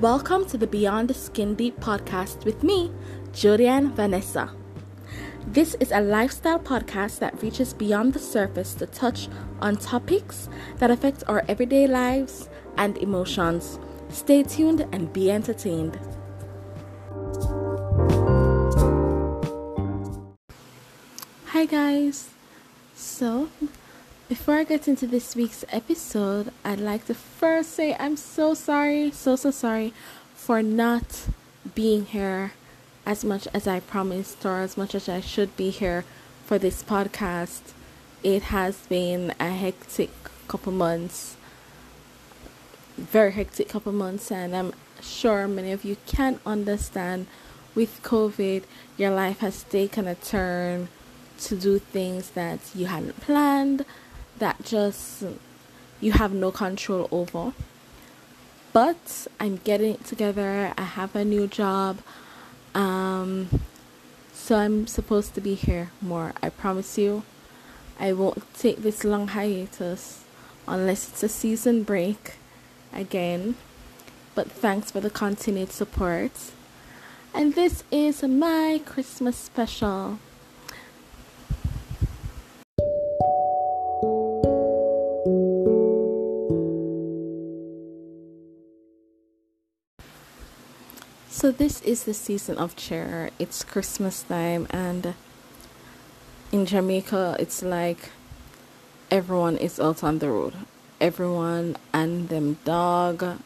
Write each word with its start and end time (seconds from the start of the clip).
Welcome 0.00 0.44
to 0.48 0.58
the 0.58 0.66
Beyond 0.66 1.08
the 1.08 1.14
Skin 1.14 1.54
Deep 1.54 1.80
podcast 1.80 2.44
with 2.44 2.62
me, 2.62 2.92
Julian 3.32 3.94
Vanessa. 3.94 4.50
This 5.46 5.74
is 5.80 5.90
a 5.90 6.02
lifestyle 6.02 6.58
podcast 6.58 7.18
that 7.20 7.42
reaches 7.42 7.72
beyond 7.72 8.12
the 8.12 8.18
surface 8.18 8.74
to 8.74 8.84
touch 8.84 9.30
on 9.62 9.78
topics 9.78 10.50
that 10.76 10.90
affect 10.90 11.24
our 11.26 11.46
everyday 11.48 11.86
lives 11.86 12.50
and 12.76 12.98
emotions. 12.98 13.78
Stay 14.10 14.42
tuned 14.42 14.86
and 14.92 15.14
be 15.14 15.30
entertained. 15.30 15.98
Hi, 21.46 21.64
guys. 21.64 22.28
So, 22.94 23.48
before 24.28 24.54
I 24.56 24.64
get 24.64 24.88
into 24.88 25.06
this 25.06 25.36
week's 25.36 25.64
episode, 25.70 26.52
I'd 26.64 26.80
like 26.80 27.06
to 27.06 27.14
first 27.14 27.72
say 27.72 27.94
I'm 27.98 28.16
so 28.16 28.54
sorry, 28.54 29.12
so, 29.12 29.36
so 29.36 29.52
sorry 29.52 29.92
for 30.34 30.62
not 30.62 31.28
being 31.74 32.06
here 32.06 32.52
as 33.04 33.24
much 33.24 33.46
as 33.54 33.68
I 33.68 33.78
promised 33.78 34.44
or 34.44 34.60
as 34.60 34.76
much 34.76 34.96
as 34.96 35.08
I 35.08 35.20
should 35.20 35.56
be 35.56 35.70
here 35.70 36.04
for 36.44 36.58
this 36.58 36.82
podcast. 36.82 37.72
It 38.24 38.44
has 38.44 38.78
been 38.88 39.32
a 39.38 39.50
hectic 39.50 40.10
couple 40.48 40.72
months, 40.72 41.36
very 42.96 43.30
hectic 43.30 43.68
couple 43.68 43.92
months, 43.92 44.32
and 44.32 44.56
I'm 44.56 44.72
sure 45.00 45.46
many 45.46 45.70
of 45.70 45.84
you 45.84 45.98
can 46.06 46.40
understand 46.44 47.28
with 47.76 48.02
COVID, 48.02 48.64
your 48.96 49.10
life 49.10 49.38
has 49.38 49.62
taken 49.62 50.08
a 50.08 50.16
turn 50.16 50.88
to 51.42 51.54
do 51.54 51.78
things 51.78 52.30
that 52.30 52.58
you 52.74 52.86
hadn't 52.86 53.20
planned 53.20 53.84
that 54.38 54.64
just 54.64 55.24
you 56.00 56.12
have 56.12 56.32
no 56.32 56.50
control 56.50 57.08
over. 57.10 57.52
But 58.72 59.26
I'm 59.40 59.56
getting 59.56 59.94
it 59.94 60.04
together. 60.04 60.74
I 60.76 60.82
have 60.82 61.16
a 61.16 61.24
new 61.24 61.46
job. 61.46 61.98
Um, 62.74 63.60
so 64.34 64.56
I'm 64.56 64.86
supposed 64.86 65.34
to 65.34 65.40
be 65.40 65.54
here 65.54 65.90
more. 66.02 66.32
I 66.42 66.50
promise 66.50 66.98
you. 66.98 67.22
I 67.98 68.12
won't 68.12 68.42
take 68.54 68.82
this 68.82 69.04
long 69.04 69.28
hiatus 69.28 70.24
unless 70.68 71.08
it's 71.08 71.22
a 71.22 71.28
season 71.28 71.82
break 71.82 72.34
again. 72.92 73.56
But 74.34 74.50
thanks 74.52 74.90
for 74.90 75.00
the 75.00 75.08
continued 75.08 75.72
support. 75.72 76.32
And 77.32 77.54
this 77.54 77.82
is 77.90 78.22
my 78.22 78.80
Christmas 78.84 79.36
special. 79.36 80.18
So 91.46 91.52
this 91.52 91.80
is 91.82 92.02
the 92.02 92.12
season 92.12 92.58
of 92.58 92.74
cheer. 92.74 93.30
It's 93.38 93.62
Christmas 93.62 94.24
time 94.24 94.66
and 94.70 95.14
in 96.50 96.66
Jamaica 96.66 97.36
it's 97.38 97.62
like 97.62 98.10
everyone 99.12 99.56
is 99.56 99.78
out 99.78 100.02
on 100.02 100.18
the 100.18 100.28
road. 100.28 100.54
Everyone 101.00 101.76
and 101.94 102.28
them 102.30 102.58
dog, 102.64 103.38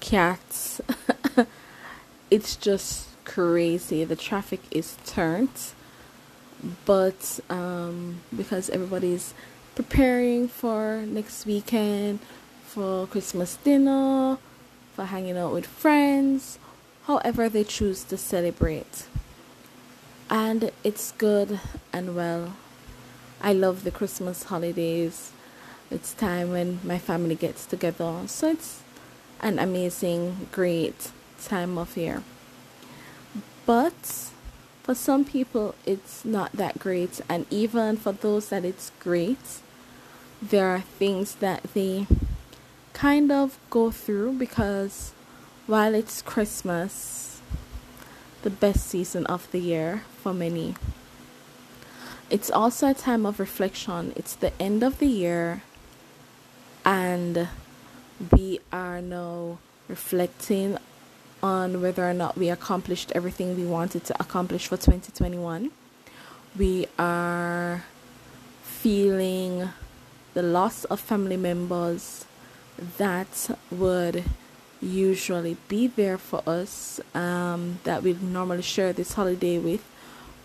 cats. 0.00 0.80
it's 2.30 2.56
just 2.56 3.08
crazy. 3.26 4.04
The 4.04 4.16
traffic 4.16 4.62
is 4.70 4.96
turned. 5.04 5.74
But 6.86 7.40
um, 7.50 8.22
because 8.34 8.70
everybody's 8.70 9.34
preparing 9.74 10.48
for 10.48 11.04
next 11.06 11.44
weekend, 11.44 12.20
for 12.64 13.06
Christmas 13.06 13.56
dinner, 13.56 14.38
for 14.94 15.04
hanging 15.04 15.36
out 15.36 15.52
with 15.52 15.66
friends, 15.66 16.58
however 17.06 17.48
they 17.48 17.64
choose 17.64 18.02
to 18.04 18.16
celebrate. 18.16 19.06
And 20.30 20.70
it's 20.82 21.12
good 21.12 21.60
and 21.92 22.16
well. 22.16 22.56
I 23.40 23.52
love 23.52 23.84
the 23.84 23.90
Christmas 23.90 24.44
holidays. 24.44 25.30
It's 25.90 26.14
time 26.14 26.50
when 26.50 26.80
my 26.82 26.98
family 26.98 27.34
gets 27.34 27.66
together. 27.66 28.22
So 28.26 28.50
it's 28.50 28.80
an 29.40 29.58
amazing, 29.58 30.48
great 30.50 31.10
time 31.42 31.76
of 31.76 31.96
year. 31.96 32.22
But 33.66 34.30
for 34.82 34.94
some 34.94 35.24
people, 35.24 35.74
it's 35.84 36.24
not 36.24 36.52
that 36.52 36.78
great. 36.78 37.20
And 37.28 37.46
even 37.50 37.96
for 37.96 38.12
those 38.12 38.48
that 38.48 38.64
it's 38.64 38.92
great, 38.98 39.60
there 40.42 40.68
are 40.68 40.80
things 40.80 41.36
that 41.36 41.62
they 41.74 42.06
kind 42.92 43.30
of 43.30 43.58
go 43.70 43.90
through 43.90 44.32
because 44.32 45.12
while 45.66 45.94
it's 45.94 46.20
Christmas, 46.20 47.40
the 48.42 48.50
best 48.50 48.86
season 48.86 49.24
of 49.26 49.50
the 49.50 49.58
year 49.58 50.02
for 50.22 50.34
many, 50.34 50.74
it's 52.30 52.50
also 52.50 52.88
a 52.88 52.94
time 52.94 53.24
of 53.24 53.40
reflection. 53.40 54.12
It's 54.16 54.34
the 54.34 54.52
end 54.60 54.82
of 54.82 54.98
the 54.98 55.06
year, 55.06 55.62
and 56.84 57.48
we 58.30 58.60
are 58.72 59.00
now 59.00 59.58
reflecting 59.88 60.78
on 61.42 61.80
whether 61.80 62.08
or 62.08 62.14
not 62.14 62.36
we 62.36 62.48
accomplished 62.48 63.12
everything 63.14 63.56
we 63.56 63.66
wanted 63.66 64.04
to 64.04 64.20
accomplish 64.20 64.66
for 64.66 64.76
2021. 64.76 65.70
We 66.58 66.86
are 66.98 67.84
feeling 68.62 69.68
the 70.34 70.42
loss 70.42 70.84
of 70.84 71.00
family 71.00 71.36
members 71.36 72.24
that 72.98 73.50
would 73.70 74.24
usually 74.84 75.56
be 75.68 75.86
there 75.86 76.18
for 76.18 76.42
us 76.46 77.00
um, 77.14 77.78
that 77.84 78.02
we 78.02 78.12
normally 78.14 78.62
share 78.62 78.92
this 78.92 79.14
holiday 79.14 79.58
with, 79.58 79.84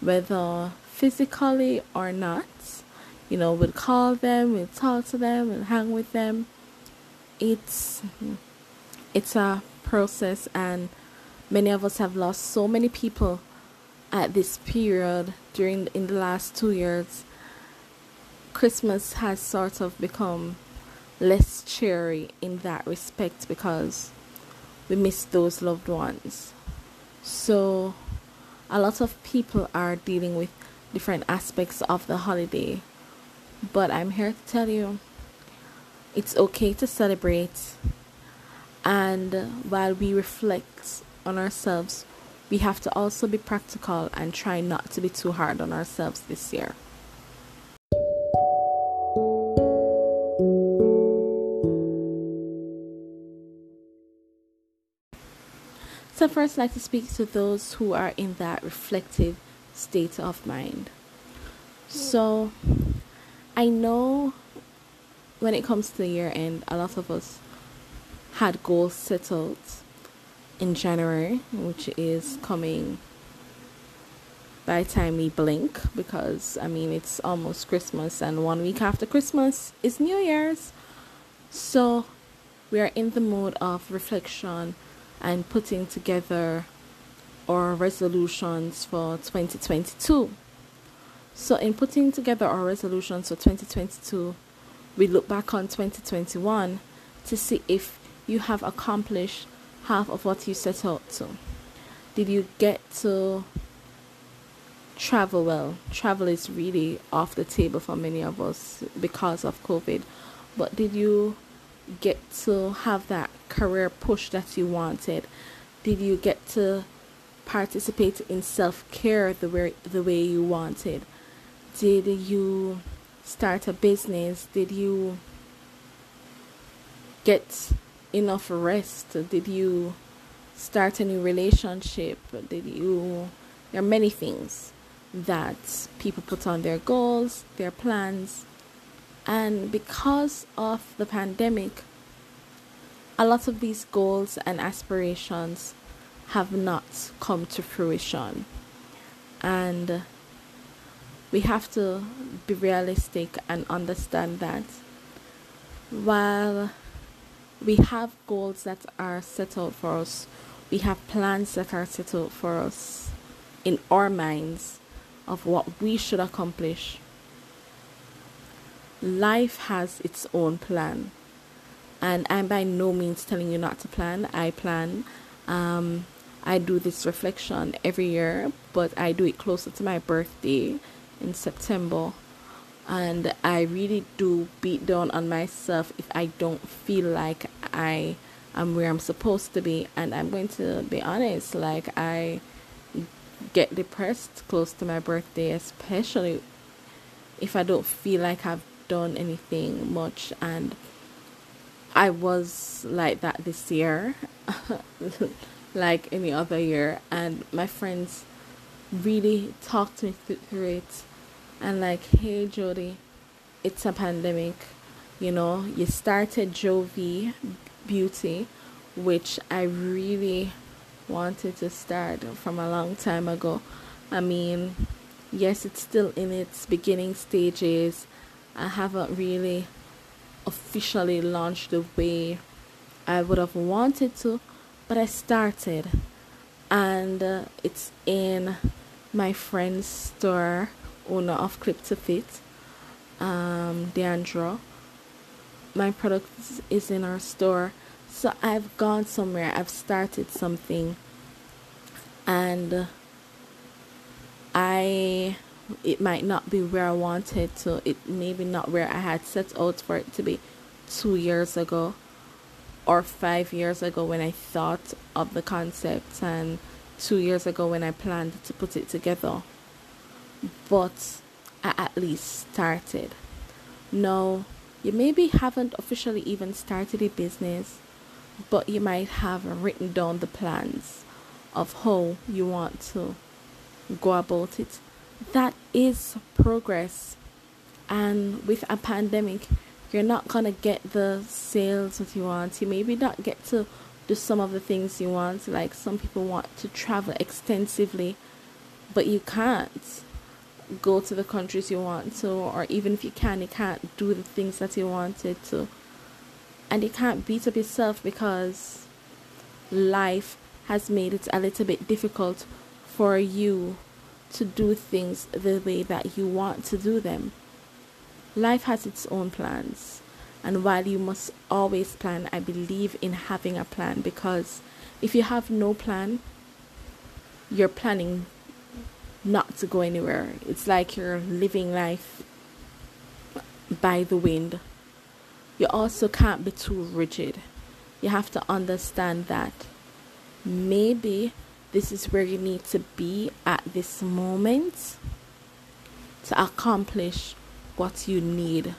whether 0.02 0.72
physically 0.86 1.82
or 1.94 2.12
not. 2.12 2.46
You 3.30 3.38
know, 3.38 3.54
we'll 3.54 3.72
call 3.72 4.16
them, 4.16 4.54
we'll 4.54 4.68
talk 4.68 5.06
to 5.08 5.18
them, 5.18 5.50
we'll 5.50 5.64
hang 5.64 5.92
with 5.92 6.12
them. 6.14 6.48
It's 7.40 8.02
it's 9.14 9.36
a 9.36 9.62
process, 9.84 10.48
and 10.54 10.90
many 11.50 11.70
of 11.70 11.86
us 11.86 11.98
have 11.98 12.16
lost 12.16 12.42
so 12.42 12.68
many 12.68 12.90
people 12.90 13.40
at 14.12 14.34
this 14.34 14.58
period 14.60 15.34
during 15.54 15.88
in 15.94 16.08
the 16.08 16.14
last 16.14 16.56
two 16.56 16.72
years. 16.72 17.24
Christmas 18.54 19.14
has 19.14 19.40
sort 19.40 19.80
of 19.80 19.98
become 20.00 20.56
less 21.20 21.64
cheery 21.66 22.30
in 22.42 22.58
that 22.60 22.86
respect 22.88 23.48
because 23.48 24.12
we 24.90 24.96
miss 24.96 25.24
those 25.26 25.62
loved 25.62 25.88
ones. 25.88 26.52
So, 27.24 27.94
a 28.70 28.80
lot 28.80 29.02
of 29.02 29.22
people 29.24 29.70
are 29.74 29.96
dealing 29.96 30.36
with 30.36 30.50
different 30.94 31.24
aspects 31.30 31.82
of 31.84 32.08
the 32.08 32.18
holiday, 32.18 32.82
but 33.72 33.92
I'm 33.92 34.12
here 34.12 34.34
to 34.34 34.52
tell 34.52 34.68
you 34.68 35.00
it's 36.16 36.36
okay 36.36 36.74
to 36.74 36.88
celebrate. 36.88 37.76
And 38.84 39.64
while 39.70 39.94
we 39.94 40.14
reflect 40.14 41.04
on 41.26 41.38
ourselves, 41.38 42.06
we 42.50 42.58
have 42.60 42.80
to 42.82 42.96
also 42.96 43.28
be 43.28 43.38
practical 43.38 44.10
and 44.14 44.34
try 44.34 44.60
not 44.60 44.90
to 44.92 45.02
be 45.02 45.10
too 45.10 45.34
hard 45.34 45.62
on 45.62 45.72
ourselves 45.72 46.22
this 46.22 46.52
year. 46.52 46.74
So, 56.29 56.34
first, 56.35 56.59
like 56.59 56.73
to 56.73 56.79
speak 56.79 57.12
to 57.16 57.25
those 57.25 57.73
who 57.73 57.94
are 57.94 58.13
in 58.16 58.35
that 58.35 58.62
reflective 58.62 59.35
state 59.73 60.19
of 60.19 60.45
mind. 60.45 60.91
So, 61.88 62.51
I 63.57 63.66
know 63.66 64.34
when 65.40 65.55
it 65.55 65.64
comes 65.64 65.90
to 65.90 65.97
the 65.97 66.08
year 66.08 66.31
end, 66.35 66.66
a 66.67 66.78
lot 66.78 66.97
of 66.97 67.09
us 67.09 67.40
had 68.34 68.61
goals 68.61 68.93
settled 68.93 69.58
in 70.59 70.76
January, 70.76 71.41
which 71.52 71.90
is 71.97 72.37
coming 72.43 72.99
by 74.67 74.84
the 74.84 74.90
time 74.90 75.17
we 75.17 75.29
blink 75.29 75.82
because 75.96 76.59
I 76.61 76.67
mean 76.67 76.93
it's 76.93 77.20
almost 77.22 77.67
Christmas 77.67 78.22
and 78.22 78.46
one 78.46 78.61
week 78.61 78.84
after 78.84 79.08
Christmas 79.08 79.73
is 79.82 79.99
New 79.99 80.17
Year's. 80.17 80.73
So 81.49 82.05
we 82.70 82.79
are 82.79 82.91
in 82.93 83.09
the 83.09 83.20
mode 83.20 83.55
of 83.59 83.91
reflection 83.91 84.75
and 85.22 85.48
putting 85.50 85.86
together 85.88 86.66
our 87.48 87.74
resolutions 87.74 88.86
for 88.86 89.18
2022. 89.18 90.30
So, 91.34 91.56
in 91.56 91.74
putting 91.74 92.12
together 92.12 92.46
our 92.46 92.64
resolutions 92.64 93.30
for 93.30 93.36
2022, 93.36 94.36
we 94.98 95.08
look 95.08 95.28
back 95.28 95.54
on 95.54 95.68
2021 95.68 96.80
to 97.26 97.38
see 97.38 97.62
if 97.68 97.98
you 98.28 98.40
have 98.40 98.62
accomplished 98.62 99.48
half 99.86 100.10
of 100.10 100.26
what 100.26 100.48
you 100.48 100.54
set 100.54 100.86
out 100.86 101.08
to. 101.10 101.28
Did 102.16 102.30
you 102.30 102.48
get 102.58 102.82
to 102.96 103.44
travel 104.98 105.46
well? 105.46 105.78
Travel 105.92 106.28
is 106.28 106.50
really 106.50 107.00
off 107.12 107.36
the 107.36 107.46
table 107.46 107.80
for 107.80 107.96
many 107.96 108.22
of 108.22 108.42
us 108.42 108.84
because 109.00 109.46
of 109.46 109.64
COVID. 109.64 110.02
But 110.58 110.76
did 110.76 110.94
you 110.94 111.36
get 112.02 112.18
to 112.44 112.72
have 112.72 113.08
that 113.08 113.30
career 113.50 113.90
push 113.90 114.30
that 114.30 114.58
you 114.58 114.66
wanted? 114.66 115.26
Did 115.84 116.00
you 116.00 116.18
get 116.18 116.46
to 116.50 116.84
participate 117.46 118.22
in 118.30 118.41
self-care 118.44 119.34
the 119.34 119.50
way 119.50 119.74
the 119.84 120.03
way 120.03 120.22
you 120.22 120.44
wanted? 120.44 121.02
Did 121.78 122.06
you 122.06 122.82
start 123.24 123.68
a 123.68 123.74
business? 123.74 124.47
Did 124.53 124.72
you 124.72 125.18
get 127.24 127.72
enough 128.14 128.50
rest? 128.50 129.14
Did 129.30 129.47
you 129.47 129.94
start 130.56 131.00
a 131.00 131.06
new 131.06 131.22
relationship? 131.22 132.20
Did 132.50 132.66
you 132.66 133.30
there 133.72 133.80
are 133.80 133.94
many 133.97 134.09
things 134.09 134.74
that 135.14 135.88
people 135.97 136.24
put 136.26 136.46
on 136.46 136.62
their 136.62 136.78
goals, 136.78 137.44
their 137.58 137.72
plans, 137.72 138.46
and 139.26 139.72
because 139.72 140.46
of 140.58 140.94
the 140.98 141.06
pandemic, 141.06 141.84
a 143.18 143.26
lot 143.26 143.48
of 143.48 143.60
these 143.60 143.86
goals 143.92 144.38
and 144.46 144.60
aspirations 144.62 145.74
have 146.30 146.52
not 146.52 147.12
come 147.20 147.46
to 147.48 147.62
fruition. 147.62 148.46
And 149.42 150.04
we 151.32 151.42
have 151.42 151.72
to 151.74 152.04
be 152.48 152.54
realistic 152.54 153.38
and 153.48 153.66
understand 153.70 154.40
that 154.40 154.64
while 155.92 156.72
we 157.64 157.76
have 157.76 158.16
goals 158.28 158.64
that 158.64 158.86
are 158.98 159.22
set 159.22 159.58
out 159.58 159.74
for 159.74 159.98
us, 159.98 160.28
we 160.72 160.80
have 160.80 161.06
plans 161.08 161.56
that 161.56 161.74
are 161.74 161.86
set 161.86 162.16
out 162.16 162.32
for 162.32 162.58
us 162.58 163.10
in 163.66 163.80
our 163.92 164.10
minds 164.10 164.80
of 165.28 165.46
what 165.46 165.82
we 165.82 165.98
should 165.98 166.20
accomplish. 166.20 167.00
Life 169.01 169.57
has 169.67 170.01
its 170.01 170.28
own 170.34 170.57
plan, 170.57 171.11
and 172.01 172.28
I'm 172.29 172.47
by 172.47 172.63
no 172.63 172.91
means 172.91 173.23
telling 173.23 173.51
you 173.51 173.57
not 173.57 173.79
to 173.79 173.87
plan. 173.87 174.28
I 174.34 174.51
plan. 174.51 175.05
Um, 175.47 176.05
I 176.43 176.57
do 176.57 176.79
this 176.79 177.05
reflection 177.05 177.75
every 177.84 178.07
year, 178.07 178.51
but 178.73 178.97
I 178.97 179.11
do 179.11 179.25
it 179.25 179.37
closer 179.37 179.72
to 179.72 179.84
my 179.84 179.99
birthday 179.99 180.79
in 181.22 181.34
September. 181.34 182.13
And 182.87 183.34
I 183.43 183.61
really 183.61 184.03
do 184.17 184.47
beat 184.61 184.85
down 184.85 185.11
on 185.11 185.29
myself 185.29 185.93
if 185.97 186.07
I 186.16 186.28
don't 186.37 186.67
feel 186.67 187.05
like 187.05 187.46
I 187.72 188.16
am 188.55 188.75
where 188.75 188.90
I'm 188.90 188.99
supposed 188.99 189.53
to 189.53 189.61
be. 189.61 189.87
And 189.96 190.16
I'm 190.16 190.29
going 190.29 190.47
to 190.49 190.84
be 190.90 191.01
honest, 191.01 191.53
like, 191.53 191.90
I 191.96 192.41
get 193.53 193.75
depressed 193.75 194.43
close 194.47 194.73
to 194.73 194.85
my 194.85 194.99
birthday, 194.99 195.51
especially 195.51 196.41
if 197.40 197.55
I 197.55 197.63
don't 197.63 197.85
feel 197.85 198.22
like 198.22 198.46
I've 198.46 198.63
done 198.90 199.16
anything 199.16 199.94
much. 199.94 200.34
And 200.41 200.76
I 201.96 202.09
was 202.09 202.86
like 202.90 203.22
that 203.22 203.46
this 203.46 203.72
year, 203.72 204.16
like 205.74 206.12
any 206.12 206.34
other 206.34 206.59
year. 206.59 207.00
And 207.09 207.46
my 207.53 207.68
friends 207.68 208.26
really 208.91 209.53
talked 209.62 210.03
me 210.03 210.12
through 210.12 210.68
it 210.68 211.03
and, 211.62 211.80
like, 211.80 212.03
hey, 212.20 212.47
Jody, 212.47 212.97
it's 213.64 213.86
a 213.86 213.94
pandemic. 213.94 214.56
You 215.20 215.32
know, 215.32 215.66
you 215.76 215.85
started 215.85 216.53
Jovi 216.53 217.34
Beauty, 217.85 218.47
which 218.96 219.40
I 219.52 219.64
really 219.64 220.52
wanted 221.09 221.58
to 221.58 221.70
start 221.70 222.24
from 222.24 222.59
a 222.59 222.70
long 222.70 222.96
time 222.96 223.28
ago. 223.28 223.62
I 224.12 224.22
mean, 224.22 224.76
yes, 225.32 225.66
it's 225.66 225.82
still 225.82 226.14
in 226.16 226.32
its 226.32 226.66
beginning 226.66 227.16
stages. 227.16 228.08
I 228.59 228.67
haven't 228.67 229.16
really 229.16 229.67
officially 230.46 231.22
launched 231.22 231.72
the 231.72 231.84
way 231.96 232.40
I 233.08 233.22
would 233.22 233.38
have 233.38 233.56
wanted 233.56 234.16
to, 234.17 234.40
but 234.88 234.97
I 234.97 235.06
started. 235.06 235.88
And 236.70 237.23
uh, 237.23 237.46
it's 237.64 237.91
in 238.06 238.56
my 239.14 239.34
friend's 239.34 239.88
store, 239.88 240.70
owner 241.09 241.34
of 241.34 241.59
Clip 241.59 241.82
to 241.84 241.96
Fit, 241.96 242.41
um, 243.20 243.91
Deandra. 243.96 244.59
My 245.73 245.91
product 245.91 246.28
is 246.70 246.91
in 246.91 247.03
our 247.03 247.20
store 247.20 247.72
so 248.11 248.34
I've 248.41 248.76
gone 248.76 249.06
somewhere, 249.06 249.53
I've 249.56 249.70
started 249.70 250.29
something, 250.29 250.97
and 252.28 252.88
I 254.53 255.38
it 255.84 256.01
might 256.01 256.24
not 256.24 256.50
be 256.50 256.62
where 256.62 256.88
I 256.88 256.92
wanted 256.92 257.56
to. 257.58 257.82
It 257.86 257.98
maybe 258.08 258.46
not 258.46 258.70
where 258.70 258.88
I 258.88 259.00
had 259.00 259.25
set 259.25 259.58
out 259.60 259.82
for 259.82 259.98
it 259.98 260.13
to 260.13 260.24
be 260.24 260.39
two 260.89 261.16
years 261.16 261.56
ago 261.58 261.94
or 262.86 263.04
five 263.04 263.54
years 263.54 263.84
ago 263.84 264.06
when 264.06 264.22
I 264.22 264.32
thought 264.32 264.94
of 265.16 265.34
the 265.34 265.42
concept 265.42 266.24
and 266.24 266.58
two 266.98 267.18
years 267.18 267.46
ago 267.46 267.68
when 267.68 267.84
I 267.84 267.92
planned 267.92 268.44
to 268.46 268.54
put 268.54 268.75
it 268.75 268.89
together. 268.89 269.44
But 270.70 271.22
I 271.63 271.74
at 271.77 271.98
least 271.98 272.51
started. 272.54 273.12
No, 273.92 274.46
you 274.82 274.92
maybe 274.92 275.27
haven't 275.27 275.75
officially 275.77 276.22
even 276.22 276.54
started 276.54 277.01
a 277.01 277.10
business 277.10 277.80
but 278.50 278.70
you 278.70 278.80
might 278.80 279.08
have 279.08 279.46
written 279.63 279.92
down 279.92 280.20
the 280.20 280.27
plans 280.27 281.04
of 281.56 281.74
how 281.84 282.16
you 282.27 282.48
want 282.48 282.80
to 282.80 283.16
go 284.01 284.13
about 284.13 284.60
it. 284.60 284.80
That 285.34 285.54
is 285.74 286.18
progress. 286.36 287.16
And 287.89 288.46
with 288.48 288.63
a 288.70 288.77
pandemic, 288.77 289.48
you're 289.92 290.04
not 290.04 290.27
to 290.30 290.51
get 290.51 290.84
the 290.92 291.24
sales 291.27 291.98
that 291.98 292.16
you 292.16 292.24
want. 292.24 292.62
You 292.62 292.68
maybe 292.68 292.96
not 292.96 293.24
get 293.24 293.44
to 293.46 293.66
do 294.08 294.16
some 294.16 294.39
of 294.39 294.51
the 294.51 294.60
things 294.60 295.01
you 295.01 295.10
want. 295.10 295.48
Like 295.48 295.74
some 295.74 295.98
people 295.98 296.25
want 296.25 296.56
to 296.58 296.68
travel 296.68 297.13
extensively, 297.20 298.16
but 298.94 299.08
you 299.08 299.20
can't 299.20 300.04
go 300.82 301.00
to 301.00 301.16
the 301.16 301.24
countries 301.24 301.72
you 301.72 301.82
want 301.82 302.16
to, 302.18 302.30
or 302.30 302.66
even 302.70 302.94
if 302.94 303.04
you 303.04 303.12
can, 303.12 303.42
you 303.42 303.48
can't 303.48 303.96
do 303.98 304.13
the 304.13 304.24
things 304.24 304.60
that 304.60 304.77
you 304.77 304.88
wanted 304.88 305.44
to 305.46 305.68
and 306.70 306.84
you 306.84 306.89
can't 306.89 307.25
beat 307.25 307.48
up 307.48 307.56
yourself 307.56 308.01
because 308.04 308.86
life 309.72 310.38
has 310.68 310.89
made 310.89 311.13
it 311.13 311.27
a 311.34 311.39
little 311.39 311.66
bit 311.66 311.88
difficult 311.88 312.46
for 312.86 313.18
you 313.18 313.77
to 314.34 314.46
do 314.46 314.75
things 314.75 315.25
the 315.31 315.60
way 315.60 315.84
that 315.84 316.17
you 316.17 316.27
want 316.27 316.65
to 316.65 316.77
do 316.77 317.00
them. 317.00 317.31
Life 318.36 318.63
has 318.63 318.86
its 318.86 319.05
own 319.08 319.31
plans, 319.31 320.01
and 320.44 320.63
while 320.63 320.88
you 320.88 321.00
must 321.00 321.32
always 321.50 321.96
plan, 321.96 322.30
I 322.32 322.39
believe 322.39 322.98
in 323.01 323.13
having 323.13 323.58
a 323.58 323.65
plan 323.65 324.01
because 324.01 324.62
if 325.01 325.15
you 325.15 325.24
have 325.24 325.50
no 325.50 325.74
plan, 325.74 326.20
you're 327.50 327.68
planning 327.68 328.25
not 329.24 329.58
to 329.58 329.68
go 329.68 329.82
anywhere. 329.82 330.30
It's 330.48 330.68
like 330.68 330.96
you're 330.96 331.20
living 331.20 331.74
life 331.74 332.24
by 333.82 334.04
the 334.04 334.18
wind 334.18 334.60
you 335.60 335.68
also 335.70 336.08
can't 336.08 336.44
be 336.44 336.51
too 336.51 336.82
rigid. 336.82 337.42
You 338.01 338.10
have 338.10 338.32
to 338.32 338.42
understand 338.50 339.27
that 339.27 339.51
maybe 340.46 341.34
this 341.72 341.92
is 341.92 342.12
where 342.12 342.24
you 342.24 342.38
need 342.38 342.64
to 342.66 342.80
be 342.80 343.32
at 343.46 343.64
this 343.66 344.02
moment 344.02 344.98
to 346.26 346.42
accomplish 346.42 347.36
what 347.78 348.08
you 348.08 348.20
need 348.20 348.76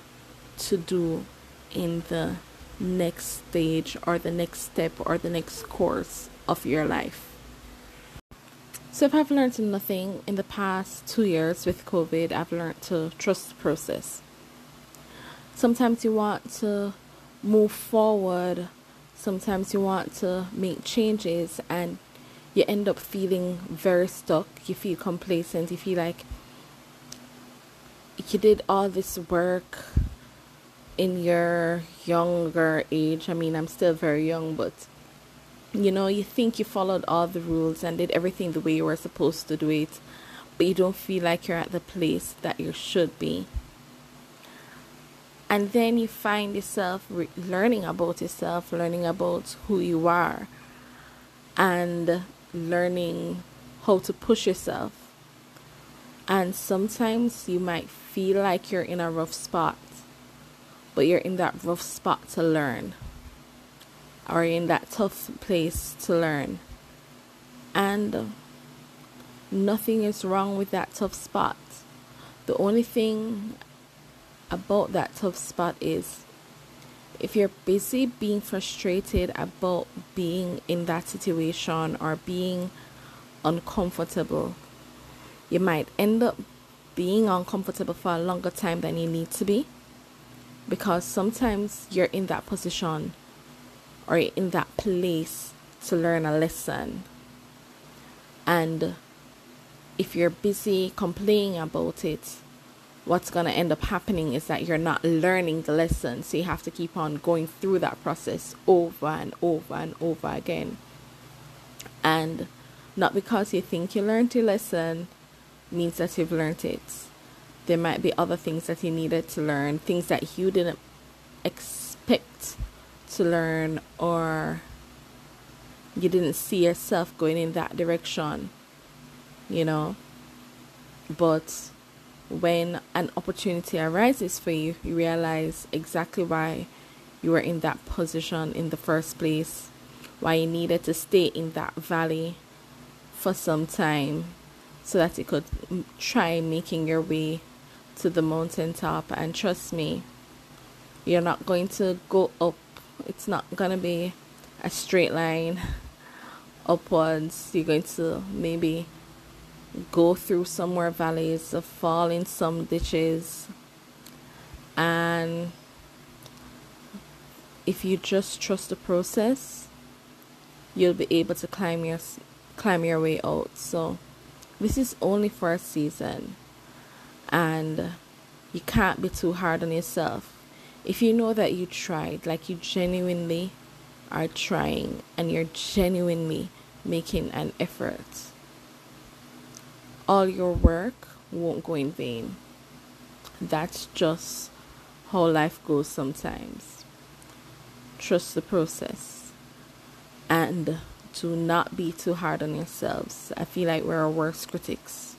to 0.59 0.77
do 0.77 1.25
in 1.73 2.03
the 2.09 2.37
next 2.79 3.49
stage 3.49 3.97
or 4.07 4.19
the 4.19 4.31
next 4.31 4.61
step 4.61 4.93
or 5.01 5.19
the 5.19 5.31
next 5.31 5.69
course 5.69 6.29
of 6.49 6.67
your 6.67 6.85
life. 6.85 7.27
So, 8.93 9.07
if 9.07 9.15
I've 9.15 9.31
learned 9.31 9.59
nothing 9.59 10.23
in 10.27 10.35
the 10.35 10.45
past 10.45 11.07
two 11.07 11.25
years 11.25 11.65
with 11.65 11.87
COVID, 11.87 12.33
I've 12.33 12.53
learned 12.53 12.83
to 12.83 13.13
trust 13.19 13.51
the 13.51 13.55
process 13.55 14.21
sometimes 15.61 16.05
you 16.07 16.13
want 16.15 16.51
to 16.51 16.95
move 17.43 17.71
forward, 17.71 18.69
sometimes 19.15 19.75
you 19.75 19.81
want 19.81 20.15
to 20.15 20.47
make 20.53 20.83
changes, 20.85 21.61
and 21.69 21.99
you 22.55 22.65
end 22.67 22.89
up 22.89 22.99
feeling 22.99 23.59
very 23.69 24.09
stuck. 24.09 24.47
You 24.67 24.75
feel 24.75 24.97
complacent. 24.97 25.71
You 25.71 25.77
feel 25.77 25.99
like 25.99 26.25
you 28.29 28.39
did 28.39 28.63
all 28.69 28.89
this 28.89 29.19
work 29.19 29.85
in 30.99 31.23
your 31.23 31.83
younger 32.05 32.85
age. 32.91 33.29
I 33.29 33.35
mean, 33.35 33.57
I'm 33.57 33.69
still 33.69 33.95
very 33.95 34.27
young, 34.27 34.55
but 34.55 34.73
you 35.73 35.93
know, 35.93 36.09
you 36.09 36.25
think 36.25 36.59
you 36.59 36.65
followed 36.65 37.05
all 37.07 37.27
the 37.27 37.41
rules 37.41 37.85
and 37.85 37.99
did 37.99 38.11
everything 38.11 38.53
the 38.53 38.61
way 38.61 38.75
you 38.75 38.85
were 38.85 38.97
supposed 38.97 39.47
to 39.49 39.57
do 39.57 39.71
it, 39.71 40.01
but 40.59 40.67
you 40.67 40.75
don't 40.75 40.97
feel 40.97 41.23
like 41.23 41.47
you're 41.47 41.57
at 41.57 41.73
the 41.73 41.81
place 41.81 42.35
that 42.43 42.59
you 42.59 42.73
should 42.73 43.19
be 43.19 43.47
and 45.51 45.73
then 45.73 45.99
you 45.99 46.07
find 46.07 46.55
yourself 46.55 47.05
re- 47.11 47.29
learning 47.37 47.85
about 47.85 48.23
yourself, 48.23 48.73
learning 48.73 49.05
about 49.05 49.57
who 49.67 49.81
you 49.81 50.07
are, 50.07 50.47
and 51.57 52.23
learning 52.55 53.43
how 53.83 53.99
to 54.01 54.13
push 54.13 54.47
yourself. 54.47 54.93
And 56.29 56.55
sometimes 56.55 57.49
you 57.49 57.59
might 57.59 57.89
feel 57.89 58.43
like 58.43 58.71
you're 58.71 58.83
in 58.83 59.01
a 59.01 59.11
rough 59.11 59.33
spot, 59.33 59.79
but 60.95 61.07
you're 61.07 61.19
in 61.19 61.37
that 61.37 61.55
rough 61.65 61.83
spot 61.83 62.29
to 62.31 62.43
learn. 62.43 62.95
or 64.29 64.45
in 64.45 64.69
that 64.69 64.91
tough 64.91 65.31
place 65.41 65.97
to 66.01 66.15
learn. 66.15 66.59
And 67.75 68.33
nothing 69.51 70.05
is 70.05 70.25
wrong 70.25 70.57
with 70.57 70.71
that 70.71 70.95
tough 70.95 71.15
spot. 71.15 71.57
The 72.47 72.57
only 72.57 72.83
thing 72.83 73.55
about 74.51 74.93
that 74.93 75.15
tough 75.17 75.37
spot 75.37 75.77
is 75.81 76.25
if 77.21 77.37
you're 77.37 77.51
busy 77.65 78.07
being 78.07 78.41
frustrated 78.41 79.31
about 79.37 79.87
being 80.15 80.61
in 80.67 80.87
that 80.87 81.09
situation 81.09 81.97
or 82.01 82.17
being 82.17 82.71
uncomfortable, 83.45 84.55
you 85.49 85.61
might 85.61 85.89
end 85.99 86.23
up 86.23 86.37
being 86.95 87.29
uncomfortable 87.29 87.95
for 87.95 88.13
a 88.13 88.19
longer 88.19 88.51
time 88.51 88.81
than 88.81 88.97
you 88.97 89.09
need 89.09 89.31
to 89.31 89.45
be 89.45 89.67
because 90.69 91.05
sometimes 91.05 91.87
you're 91.91 92.07
in 92.07 92.27
that 92.27 92.47
position 92.47 93.13
or 94.07 94.17
in 94.19 94.51
that 94.51 94.77
place 94.77 95.53
to 95.87 95.97
learn 95.97 96.27
a 96.27 96.37
lesson. 96.37 97.03
And 98.47 98.95
if 99.99 100.17
you're 100.17 100.31
busy 100.31 100.93
complaining 100.97 101.59
about 101.59 102.05
it, 102.05 102.37
what's 103.11 103.29
going 103.29 103.45
to 103.45 103.51
end 103.51 103.73
up 103.73 103.83
happening 103.87 104.35
is 104.35 104.47
that 104.47 104.63
you're 104.63 104.79
not 104.79 105.03
learning 105.03 105.63
the 105.63 105.73
lesson. 105.73 106.23
So 106.23 106.37
you 106.37 106.45
have 106.45 106.63
to 106.63 106.71
keep 106.71 106.97
on 106.97 107.17
going 107.17 107.49
through 107.49 107.81
that 107.81 108.01
process 108.05 108.55
over 108.69 109.09
and 109.09 109.35
over 109.43 109.75
and 109.75 109.97
over 110.01 110.29
again. 110.29 110.77
And 112.05 112.47
not 112.95 113.13
because 113.13 113.53
you 113.53 113.63
think 113.63 113.97
you 113.97 114.03
learned 114.03 114.33
your 114.37 114.45
lesson 114.45 115.09
means 115.73 115.97
that 115.97 116.17
you've 116.17 116.31
learned 116.31 116.65
it. 116.65 116.81
There 117.67 117.77
might 117.77 118.01
be 118.01 118.17
other 118.17 118.37
things 118.37 118.69
that 118.69 118.85
you 118.85 118.93
needed 118.93 119.27
to 119.31 119.41
learn, 119.41 119.81
things 119.81 120.07
that 120.07 120.39
you 120.39 120.53
didn't 120.53 120.79
expect 121.43 122.55
to 123.15 123.25
learn, 123.25 123.81
or 123.99 124.61
you 125.97 126.09
didn't 126.09 126.35
see 126.35 126.65
yourself 126.65 127.13
going 127.19 127.37
in 127.37 127.55
that 127.55 127.77
direction, 127.77 128.51
you 129.49 129.65
know. 129.65 129.97
But 131.09 131.71
when 132.31 132.81
an 132.95 133.11
opportunity 133.17 133.79
arises 133.79 134.39
for 134.39 134.53
you, 134.53 134.77
you 134.85 134.95
realize 134.95 135.67
exactly 135.73 136.23
why 136.23 136.67
you 137.23 137.33
were 137.33 137.41
in 137.41 137.61
that 137.61 137.85
position 137.87 138.53
in 138.53 138.71
the 138.71 138.77
first 138.77 139.19
place, 139.19 139.69
why 140.21 140.35
you 140.35 140.47
needed 140.47 140.85
to 140.85 140.95
stay 140.95 141.27
in 141.27 141.53
that 141.53 141.75
valley 141.75 142.37
for 143.13 143.35
some 143.35 143.67
time 143.67 144.25
so 144.85 144.99
that 144.99 145.19
you 145.19 145.25
could 145.25 145.45
try 145.99 146.41
making 146.41 146.87
your 146.87 147.01
way 147.01 147.41
to 147.97 148.09
the 148.09 148.23
mountaintop. 148.23 149.11
And 149.11 149.35
trust 149.35 149.73
me, 149.73 150.03
you're 151.05 151.21
not 151.21 151.45
going 151.45 151.69
to 151.69 151.99
go 152.09 152.31
up, 152.41 152.55
it's 153.07 153.27
not 153.27 153.45
going 153.57 153.73
to 153.73 153.77
be 153.77 154.13
a 154.63 154.71
straight 154.71 155.13
line 155.13 155.61
upwards. 156.67 157.51
You're 157.53 157.65
going 157.65 157.83
to 157.83 158.23
maybe 158.33 158.87
go 159.93 160.15
through 160.15 160.45
some 160.45 160.75
more 160.75 160.91
valleys, 160.91 161.55
fall 161.61 162.11
in 162.11 162.27
some 162.27 162.65
ditches, 162.65 163.47
and 164.77 165.53
if 167.67 167.85
you 167.85 167.97
just 167.97 168.41
trust 168.41 168.71
the 168.71 168.77
process, 168.77 169.69
you'll 170.75 170.95
be 170.95 171.07
able 171.11 171.35
to 171.35 171.47
climb 171.47 171.85
your 171.85 171.99
climb 172.57 172.85
your 172.85 173.01
way 173.01 173.21
out. 173.23 173.51
So 173.55 173.99
this 174.61 174.77
is 174.77 174.97
only 175.01 175.29
for 175.29 175.53
a 175.53 175.59
season, 175.59 176.37
and 177.29 177.93
you 178.53 178.61
can't 178.61 179.01
be 179.01 179.09
too 179.09 179.35
hard 179.35 179.63
on 179.63 179.73
yourself. 179.73 180.37
If 180.85 181.03
you 181.03 181.13
know 181.13 181.33
that 181.35 181.53
you 181.53 181.67
tried, 181.67 182.27
like 182.27 182.49
you 182.49 182.57
genuinely 182.57 183.51
are 184.11 184.27
trying, 184.27 185.03
and 185.17 185.31
you're 185.31 185.45
genuinely 185.53 186.49
making 186.85 187.31
an 187.31 187.53
effort 187.61 188.30
all 190.11 190.29
your 190.29 190.53
work 190.53 191.07
won't 191.31 191.63
go 191.63 191.75
in 191.75 191.93
vain. 191.93 192.35
That's 193.41 193.87
just 193.95 194.51
how 195.11 195.27
life 195.29 195.65
goes 195.65 195.87
sometimes. 195.87 196.85
Trust 197.97 198.35
the 198.35 198.43
process 198.43 199.31
and 200.29 200.79
do 201.13 201.37
not 201.37 201.77
be 201.77 201.93
too 201.93 202.15
hard 202.15 202.43
on 202.43 202.57
yourselves. 202.57 203.33
I 203.37 203.45
feel 203.45 203.69
like 203.69 203.85
we're 203.85 204.03
our 204.03 204.11
worst 204.11 204.51
critics. 204.51 205.15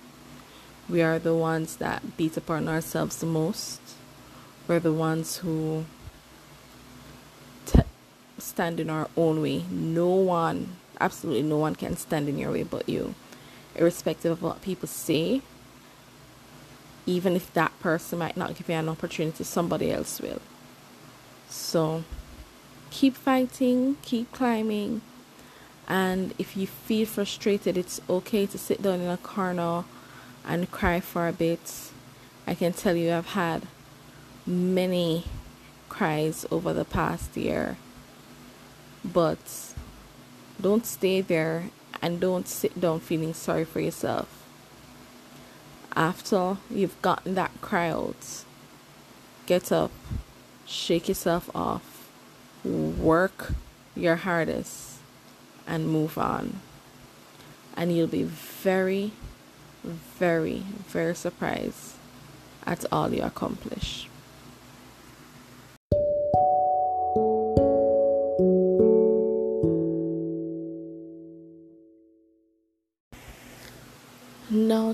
We 0.90 1.02
are 1.02 1.20
the 1.20 1.36
ones 1.36 1.78
that 1.78 2.18
beat 2.18 2.36
upon 2.36 2.68
ourselves 2.68 3.16
the 3.16 3.28
most. 3.28 3.80
We're 4.68 4.82
the 4.82 4.92
ones 4.92 5.38
who 5.38 5.86
t- 7.66 7.80
stand 8.40 8.82
in 8.82 8.90
our 8.90 9.08
own 9.16 9.42
way. 9.42 9.64
No 9.72 10.10
one, 10.10 10.76
absolutely 11.00 11.44
no 11.44 11.60
one 11.60 11.76
can 11.76 11.96
stand 11.96 12.28
in 12.28 12.38
your 12.38 12.52
way 12.52 12.64
but 12.64 12.90
you 12.90 13.16
irrespective 13.76 14.32
of 14.32 14.42
what 14.42 14.62
people 14.62 14.88
say. 14.88 15.42
Even 17.06 17.36
if 17.36 17.54
that 17.54 17.78
person 17.80 18.20
might 18.20 18.38
not 18.38 18.56
give 18.56 18.70
you 18.70 18.76
an 18.76 18.90
opportunity, 18.90 19.44
somebody 19.44 19.92
else 19.92 20.22
will. 20.22 20.42
So 21.50 22.04
keep 22.92 23.16
fighting, 23.16 23.98
keep 24.02 24.32
climbing. 24.32 25.02
And 25.88 26.34
if 26.38 26.56
you 26.56 26.68
feel 26.68 27.06
frustrated, 27.06 27.76
it's 27.78 28.00
okay 28.10 28.46
to 28.46 28.58
sit 28.58 28.82
down 28.82 29.02
in 29.02 29.10
a 29.10 29.18
corner 29.18 29.84
and 30.46 30.72
cry 30.72 31.00
for 31.00 31.28
a 31.28 31.34
bit. 31.34 31.92
I 32.48 32.54
can 32.56 32.74
tell 32.74 32.96
you, 32.96 33.12
I've 33.14 33.28
had 33.28 33.68
many 34.46 35.26
cries 35.90 36.46
over 36.52 36.74
the 36.74 36.86
past 36.86 37.36
year. 37.36 37.78
But 39.04 39.74
don't 40.62 40.86
stay 40.86 41.22
there 41.22 41.72
and 42.02 42.20
don't 42.20 42.48
sit 42.48 42.80
down 42.80 43.00
feeling 43.00 43.34
sorry 43.34 43.66
for 43.66 43.80
yourself. 43.80 44.28
After 45.96 46.58
you've 46.70 47.00
gotten 47.02 47.36
that 47.36 47.52
cry 47.62 47.90
out, 47.90 48.44
get 49.46 49.72
up, 49.72 49.92
shake 50.66 51.08
yourself 51.10 51.50
off, 51.54 52.10
work 52.64 53.54
your 53.96 54.16
hardest, 54.16 55.00
and 55.68 55.88
move 55.88 56.18
on. 56.18 56.62
And 57.76 57.96
you'll 57.96 58.08
be 58.08 58.24
very, 58.24 59.12
very, 59.84 60.64
very 60.88 61.16
surprised 61.16 61.96
at 62.66 62.86
all 62.92 63.14
you 63.14 63.22
accomplish. 63.22 64.08